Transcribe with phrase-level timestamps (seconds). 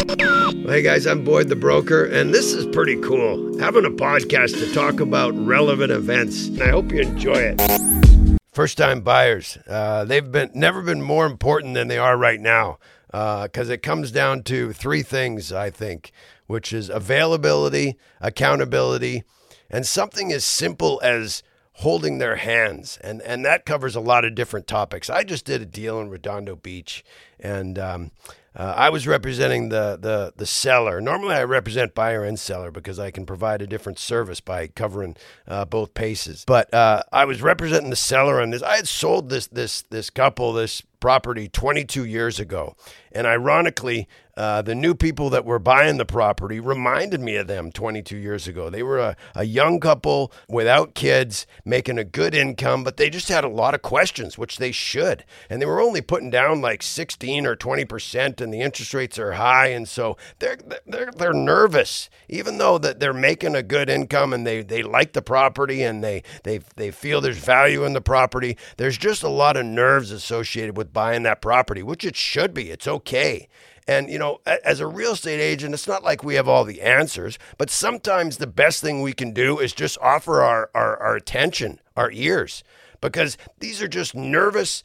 [0.00, 3.58] Hey guys, I'm Boyd the Broker, and this is pretty cool.
[3.58, 6.46] Having a podcast to talk about relevant events.
[6.46, 8.38] And I hope you enjoy it.
[8.50, 12.78] First time buyers, uh, they've been never been more important than they are right now
[13.08, 16.12] because uh, it comes down to three things, I think,
[16.46, 19.24] which is availability, accountability,
[19.68, 21.42] and something as simple as
[21.74, 22.98] holding their hands.
[23.02, 25.10] And, and that covers a lot of different topics.
[25.10, 27.04] I just did a deal in Redondo Beach,
[27.38, 28.10] and um,
[28.54, 31.00] uh, I was representing the, the the seller.
[31.00, 35.16] Normally, I represent buyer and seller because I can provide a different service by covering
[35.46, 36.44] uh, both paces.
[36.46, 38.62] But uh, I was representing the seller on this.
[38.62, 42.76] I had sold this this this couple this property 22 years ago.
[43.10, 44.06] And ironically,
[44.36, 48.46] uh, the new people that were buying the property reminded me of them 22 years
[48.46, 48.70] ago.
[48.70, 53.28] They were a, a young couple without kids, making a good income, but they just
[53.28, 55.24] had a lot of questions, which they should.
[55.48, 59.32] And they were only putting down like 16 or 20%, and the interest rates are
[59.32, 59.68] high.
[59.68, 64.46] And so they're, they're, they're nervous, even though that they're making a good income and
[64.46, 68.56] they, they like the property and they, they, they feel there's value in the property.
[68.76, 72.70] There's just a lot of nerves associated with buying that property, which it should be.
[72.70, 73.48] It's okay.
[73.88, 76.80] And, you know, as a real estate agent, it's not like we have all the
[76.80, 81.16] answers, but sometimes the best thing we can do is just offer our, our, our
[81.16, 82.62] attention, our ears,
[83.00, 84.84] because these are just nervous,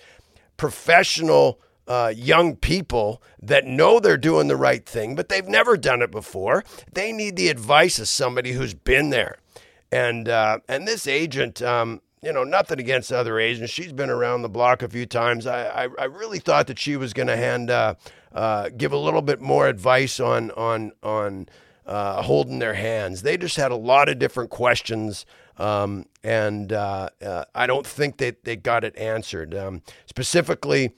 [0.57, 6.01] professional, uh, young people that know they're doing the right thing, but they've never done
[6.01, 6.63] it before.
[6.91, 9.37] They need the advice of somebody who's been there.
[9.91, 13.71] And, uh, and this agent, um, you know, nothing against other agents.
[13.71, 15.45] She's been around the block a few times.
[15.45, 17.95] I, I, I really thought that she was going to hand, uh,
[18.33, 21.47] uh, give a little bit more advice on, on, on
[21.85, 23.21] uh, holding their hands.
[23.21, 25.25] They just had a lot of different questions.
[25.57, 29.53] Um, and uh, uh, I don't think that they got it answered.
[29.53, 30.91] Um, specifically,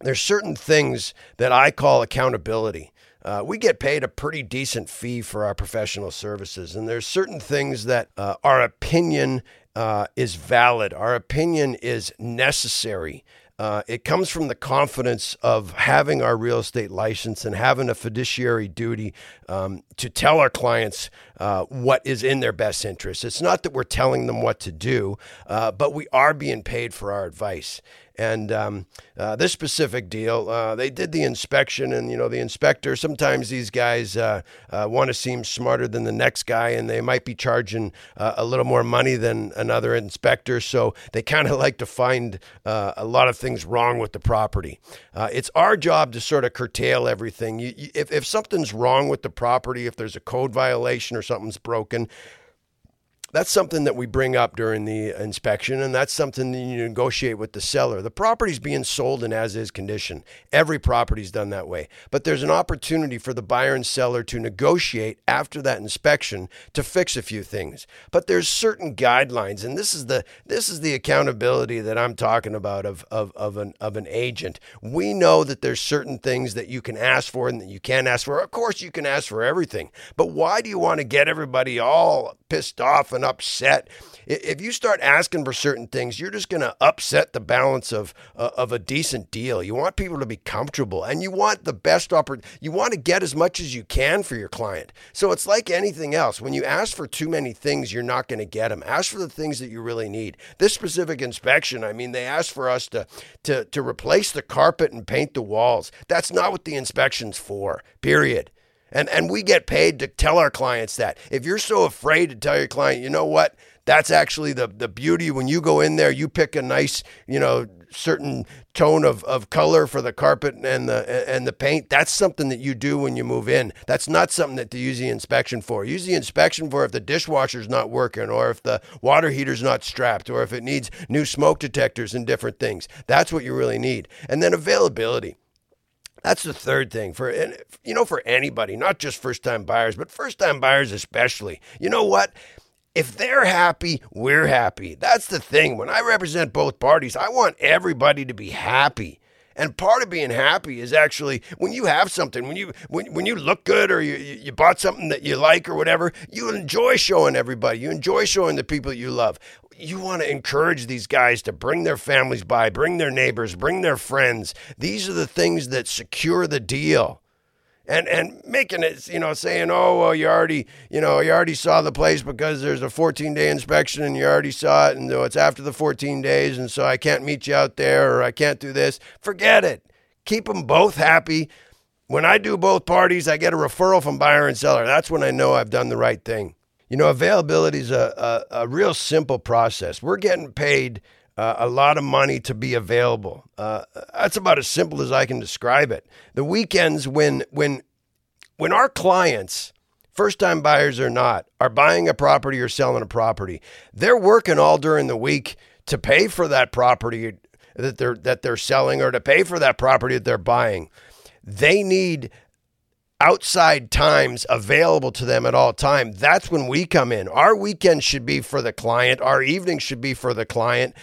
[0.00, 2.92] there's certain things that I call accountability.
[3.22, 7.38] Uh, we get paid a pretty decent fee for our professional services, and there's certain
[7.38, 9.42] things that uh, our opinion
[9.76, 10.94] uh, is valid.
[10.94, 13.24] Our opinion is necessary.
[13.60, 17.94] Uh, it comes from the confidence of having our real estate license and having a
[17.94, 19.12] fiduciary duty
[19.50, 23.22] um, to tell our clients uh, what is in their best interest.
[23.22, 26.94] It's not that we're telling them what to do, uh, but we are being paid
[26.94, 27.82] for our advice.
[28.20, 28.86] And um,
[29.16, 32.94] uh, this specific deal, uh, they did the inspection, and you know the inspector.
[32.94, 37.00] Sometimes these guys uh, uh want to seem smarter than the next guy, and they
[37.00, 40.60] might be charging uh, a little more money than another inspector.
[40.60, 44.20] So they kind of like to find uh, a lot of things wrong with the
[44.20, 44.80] property.
[45.14, 47.58] it's our job to sort of curtail everything.
[47.58, 51.22] You, you, if if something's wrong with the property, if there's a code violation or
[51.22, 52.06] something's broken,
[53.32, 57.38] that's something that we bring up during the inspection, and that's something that you negotiate
[57.38, 58.02] with the seller.
[58.02, 60.24] The property's being sold in as is condition.
[60.52, 61.88] Every property's done that way.
[62.10, 66.82] But there's an opportunity for the buyer and seller to negotiate after that inspection to
[66.82, 67.86] fix a few things.
[68.10, 72.54] But there's certain guidelines, and this is the this is the accountability that I'm talking
[72.54, 74.58] about of, of, of an of an agent.
[74.82, 78.08] We know that there's certain things that you can ask for and that you can't
[78.08, 78.40] ask for.
[78.40, 79.90] Of course you can ask for everything.
[80.16, 83.88] But why do you want to get everybody all pissed off and upset.
[84.26, 88.14] If you start asking for certain things, you're just going to upset the balance of
[88.36, 89.62] uh, of a decent deal.
[89.62, 92.48] You want people to be comfortable, and you want the best opportunity.
[92.60, 94.92] You want to get as much as you can for your client.
[95.12, 96.40] So it's like anything else.
[96.40, 98.82] When you ask for too many things, you're not going to get them.
[98.86, 100.36] Ask for the things that you really need.
[100.58, 103.06] This specific inspection, I mean, they asked for us to
[103.44, 105.90] to to replace the carpet and paint the walls.
[106.08, 107.82] That's not what the inspection's for.
[108.00, 108.50] Period.
[108.92, 111.18] And and we get paid to tell our clients that.
[111.30, 113.56] If you're so afraid to tell your client, you know what?
[113.84, 117.40] That's actually the the beauty when you go in there, you pick a nice, you
[117.40, 121.90] know, certain tone of, of color for the carpet and the and the paint.
[121.90, 123.72] That's something that you do when you move in.
[123.86, 125.84] That's not something that to use the inspection for.
[125.84, 129.84] Use the inspection for if the dishwasher's not working or if the water heater's not
[129.84, 132.88] strapped or if it needs new smoke detectors and different things.
[133.06, 134.08] That's what you really need.
[134.28, 135.36] And then availability.
[136.22, 140.60] That's the third thing for you know for anybody, not just first-time buyers, but first-time
[140.60, 141.60] buyers especially.
[141.78, 142.32] You know what?
[142.94, 144.96] If they're happy, we're happy.
[144.96, 145.76] That's the thing.
[145.76, 149.20] When I represent both parties, I want everybody to be happy.
[149.56, 153.26] And part of being happy is actually when you have something, when you when, when
[153.26, 156.96] you look good or you, you bought something that you like or whatever, you enjoy
[156.96, 157.78] showing everybody.
[157.78, 159.38] You enjoy showing the people you love
[159.80, 163.82] you want to encourage these guys to bring their families by, bring their neighbors, bring
[163.82, 164.54] their friends.
[164.78, 167.22] These are the things that secure the deal.
[167.88, 171.54] And and making it, you know, saying, oh well, you already, you know, you already
[171.54, 175.10] saw the place because there's a 14 day inspection and you already saw it, and
[175.10, 178.32] it's after the 14 days, and so I can't meet you out there or I
[178.32, 179.00] can't do this.
[179.20, 179.84] Forget it.
[180.24, 181.48] Keep them both happy
[182.08, 184.86] When I do both parties, I get a referral from buyer and seller.
[184.86, 186.54] That's when I know I've done the right thing.
[186.90, 190.02] You know, availability is a, a, a real simple process.
[190.02, 191.00] We're getting paid
[191.36, 193.48] uh, a lot of money to be available.
[193.56, 196.04] Uh, that's about as simple as I can describe it.
[196.34, 197.82] The weekends when when
[198.56, 199.72] when our clients,
[200.12, 203.62] first time buyers or not, are buying a property or selling a property,
[203.94, 207.34] they're working all during the week to pay for that property
[207.76, 210.90] that they're that they're selling or to pay for that property that they're buying.
[211.44, 212.30] They need
[213.20, 217.28] outside times available to them at all time that's when we come in.
[217.28, 219.20] Our weekend should be for the client.
[219.20, 220.94] Our evening should be for the client.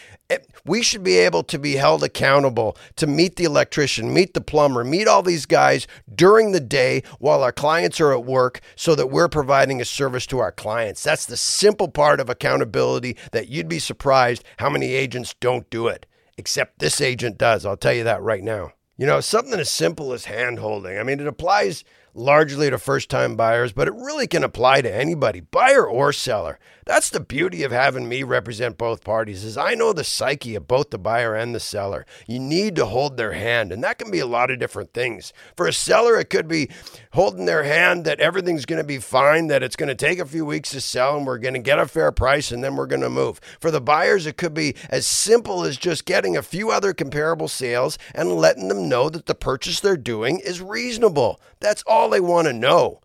[0.66, 4.84] We should be able to be held accountable to meet the electrician meet the plumber
[4.84, 9.10] meet all these guys during the day while our clients are at work so that
[9.10, 11.04] we're providing a service to our clients.
[11.04, 15.88] That's the simple part of accountability that you'd be surprised how many agents don't do
[15.88, 16.06] it
[16.38, 17.66] except this agent does.
[17.66, 18.72] I'll tell you that right now.
[18.98, 20.98] You know, something as simple as hand holding.
[20.98, 24.94] I mean, it applies largely to first time buyers, but it really can apply to
[24.94, 26.59] anybody, buyer or seller.
[26.88, 30.69] That's the beauty of having me represent both parties is I know the psyche of
[30.69, 32.06] both the buyer and the seller.
[32.27, 35.33] You need to hold their hand, and that can be a lot of different things.
[35.57, 36.69] For a seller, it could be
[37.12, 40.25] holding their hand that everything's going to be fine, that it's going to take a
[40.25, 42.88] few weeks to sell and we're going to get a fair price and then we're
[42.88, 43.42] going to move.
[43.59, 47.50] For the buyers, it could be as simple as just getting a few other comparable
[47.50, 51.42] sales and letting them know that the purchase they're doing is reasonable.
[51.59, 53.01] That's all they want to know.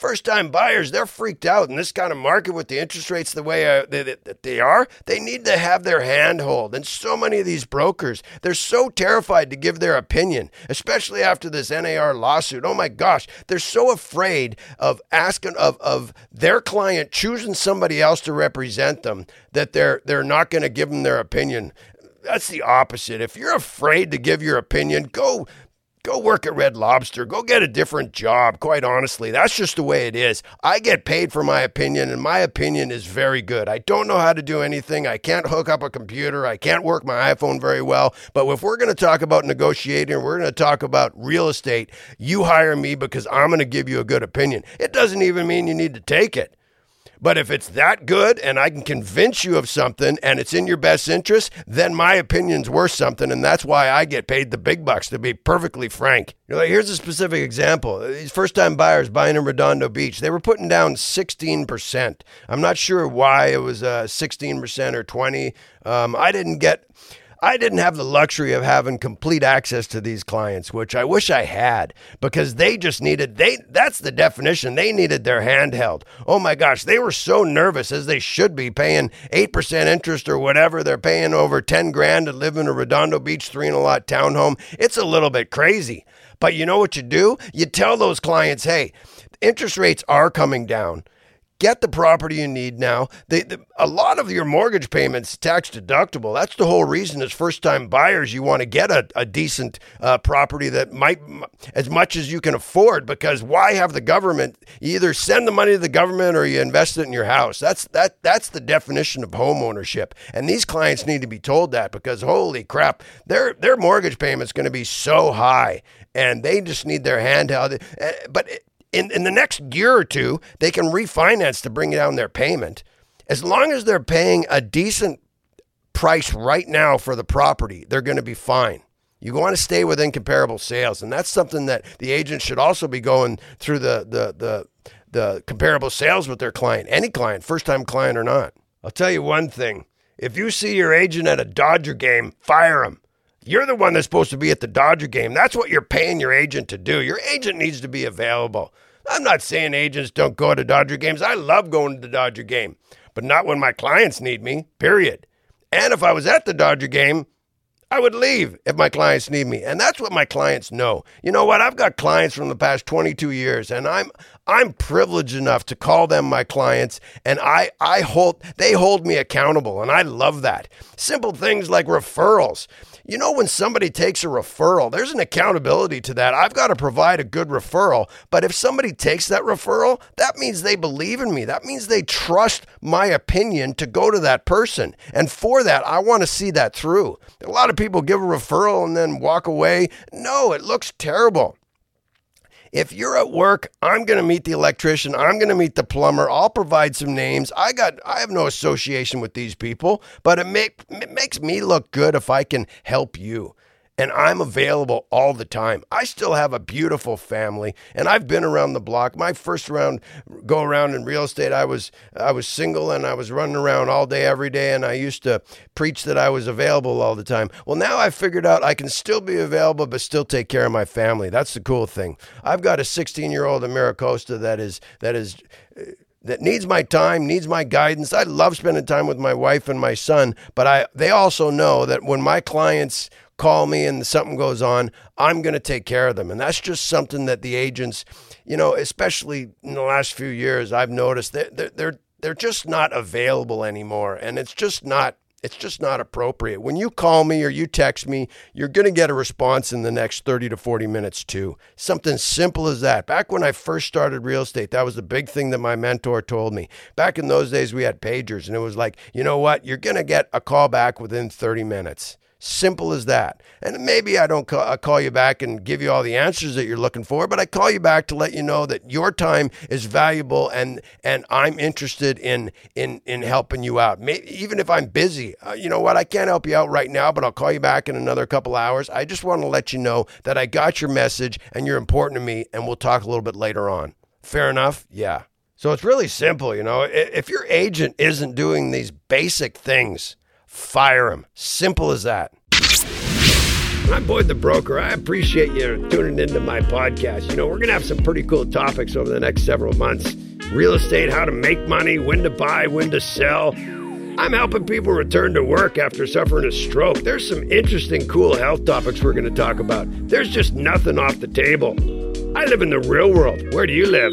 [0.00, 3.34] First time buyers, they're freaked out in this kind of market with the interest rates
[3.34, 4.88] the way uh, that they are.
[5.04, 6.74] They need to have their handhold.
[6.74, 11.50] And so many of these brokers, they're so terrified to give their opinion, especially after
[11.50, 12.64] this NAR lawsuit.
[12.64, 18.22] Oh my gosh, they're so afraid of asking of, of their client choosing somebody else
[18.22, 21.74] to represent them that they're they're not going to give them their opinion
[22.22, 23.20] that's the opposite.
[23.20, 25.46] If you're afraid to give your opinion, go
[26.02, 27.26] Go work at Red Lobster.
[27.26, 28.58] Go get a different job.
[28.58, 30.42] Quite honestly, that's just the way it is.
[30.62, 33.68] I get paid for my opinion, and my opinion is very good.
[33.68, 35.06] I don't know how to do anything.
[35.06, 36.46] I can't hook up a computer.
[36.46, 38.14] I can't work my iPhone very well.
[38.32, 41.90] But if we're going to talk about negotiating, we're going to talk about real estate,
[42.18, 44.64] you hire me because I'm going to give you a good opinion.
[44.78, 46.56] It doesn't even mean you need to take it.
[47.22, 50.66] But if it's that good and I can convince you of something and it's in
[50.66, 53.30] your best interest, then my opinion's worth something.
[53.30, 56.34] And that's why I get paid the big bucks, to be perfectly frank.
[56.48, 58.00] You know, here's a specific example.
[58.00, 62.20] These first time buyers buying in Redondo Beach, they were putting down 16%.
[62.48, 65.54] I'm not sure why it was uh, 16% or 20.
[65.84, 66.86] Um, I didn't get
[67.42, 71.30] I didn't have the luxury of having complete access to these clients, which I wish
[71.30, 74.74] I had because they just needed they that's the definition.
[74.74, 76.02] They needed their handheld.
[76.26, 80.38] Oh my gosh, they were so nervous as they should be paying 8% interest or
[80.38, 80.82] whatever.
[80.82, 84.06] They're paying over 10 grand to live in a Redondo Beach 3 and a lot
[84.06, 84.60] townhome.
[84.72, 86.04] It's a little bit crazy.
[86.40, 87.38] But you know what you do?
[87.54, 88.92] You tell those clients, "Hey,
[89.40, 91.04] interest rates are coming down
[91.60, 93.08] get the property you need now.
[93.28, 96.34] They, the, a lot of your mortgage payments tax deductible.
[96.34, 99.78] That's the whole reason as first time buyers you want to get a, a decent
[100.00, 101.20] uh, property that might
[101.74, 105.52] as much as you can afford because why have the government you either send the
[105.52, 107.58] money to the government or you invest it in your house.
[107.58, 110.14] That's that that's the definition of home ownership.
[110.34, 114.52] And these clients need to be told that because holy crap, their their mortgage payment's
[114.52, 115.82] going to be so high
[116.14, 117.80] and they just need their handheld.
[117.98, 118.48] Eh, but
[118.92, 122.82] in, in the next year or two, they can refinance to bring down their payment.
[123.26, 125.20] As long as they're paying a decent
[125.92, 128.82] price right now for the property, they're going to be fine.
[129.20, 132.88] You want to stay within comparable sales, and that's something that the agent should also
[132.88, 134.66] be going through the the the,
[135.10, 138.54] the comparable sales with their client, any client, first time client or not.
[138.82, 139.84] I'll tell you one thing:
[140.16, 143.02] if you see your agent at a Dodger game, fire him.
[143.50, 145.34] You're the one that's supposed to be at the Dodger game.
[145.34, 147.02] That's what you're paying your agent to do.
[147.02, 148.72] Your agent needs to be available.
[149.10, 151.20] I'm not saying agents don't go to Dodger games.
[151.20, 152.76] I love going to the Dodger game,
[153.12, 155.26] but not when my clients need me, period.
[155.72, 157.26] And if I was at the Dodger game,
[157.92, 159.64] I would leave if my clients need me.
[159.64, 161.02] And that's what my clients know.
[161.24, 161.60] You know what?
[161.60, 164.12] I've got clients from the past 22 years and I'm
[164.46, 169.16] I'm privileged enough to call them my clients and I I hold they hold me
[169.16, 170.68] accountable and I love that.
[170.96, 172.68] Simple things like referrals.
[173.10, 176.32] You know, when somebody takes a referral, there's an accountability to that.
[176.32, 178.08] I've got to provide a good referral.
[178.30, 181.44] But if somebody takes that referral, that means they believe in me.
[181.44, 184.94] That means they trust my opinion to go to that person.
[185.12, 187.18] And for that, I want to see that through.
[187.44, 189.88] A lot of people give a referral and then walk away.
[190.12, 191.56] No, it looks terrible.
[192.72, 195.14] If you're at work, I'm going to meet the electrician.
[195.14, 196.30] I'm going to meet the plumber.
[196.30, 197.50] I'll provide some names.
[197.56, 201.62] I got I have no association with these people, but it, make, it makes me
[201.62, 203.54] look good if I can help you.
[204.00, 205.84] And I'm available all the time.
[205.92, 209.14] I still have a beautiful family and I've been around the block.
[209.14, 210.00] My first round
[210.46, 213.90] go around in real estate, I was I was single and I was running around
[213.90, 215.42] all day every day and I used to
[215.74, 217.50] preach that I was available all the time.
[217.66, 220.72] Well, now I figured out I can still be available but still take care of
[220.72, 221.28] my family.
[221.28, 222.16] That's the cool thing.
[222.42, 225.36] I've got a 16-year-old Americosta that is that is
[225.78, 225.82] uh,
[226.22, 228.12] that needs my time, needs my guidance.
[228.12, 231.84] I love spending time with my wife and my son, but I they also know
[231.84, 236.08] that when my clients call me and something goes on, I'm going to take care
[236.08, 236.30] of them.
[236.30, 238.04] And that's just something that the agents,
[238.44, 242.68] you know, especially in the last few years, I've noticed that they're, they're, they're just
[242.68, 244.14] not available anymore.
[244.14, 246.60] And it's just not it's just not appropriate.
[246.60, 249.80] When you call me or you text me, you're going to get a response in
[249.80, 251.56] the next 30 to 40 minutes, too.
[251.76, 253.06] Something simple as that.
[253.06, 256.20] Back when I first started real estate, that was the big thing that my mentor
[256.20, 256.68] told me.
[256.94, 259.64] Back in those days, we had pagers, and it was like, you know what?
[259.64, 262.18] You're going to get a call back within 30 minutes.
[262.42, 263.42] Simple as that.
[263.60, 266.54] And maybe I don't call, I call you back and give you all the answers
[266.54, 269.12] that you're looking for, but I call you back to let you know that your
[269.12, 274.00] time is valuable and and I'm interested in in in helping you out.
[274.00, 275.98] Maybe, even if I'm busy, uh, you know what?
[275.98, 278.56] I can't help you out right now, but I'll call you back in another couple
[278.56, 278.88] hours.
[278.88, 282.18] I just want to let you know that I got your message and you're important
[282.18, 283.94] to me, and we'll talk a little bit later on.
[284.22, 284.86] Fair enough?
[284.90, 285.24] Yeah.
[285.56, 286.84] So it's really simple, you know.
[286.84, 290.16] If your agent isn't doing these basic things,
[290.50, 291.24] fire him.
[291.32, 292.32] Simple as that.
[293.92, 294.78] I'm Boyd the Broker.
[294.78, 297.30] I appreciate you tuning into my podcast.
[297.30, 300.14] You know, we're going to have some pretty cool topics over the next several months
[300.52, 303.54] real estate, how to make money, when to buy, when to sell.
[304.18, 306.98] I'm helping people return to work after suffering a stroke.
[306.98, 309.86] There's some interesting, cool health topics we're going to talk about.
[310.08, 311.76] There's just nothing off the table.
[312.36, 313.54] I live in the real world.
[313.54, 314.12] Where do you live?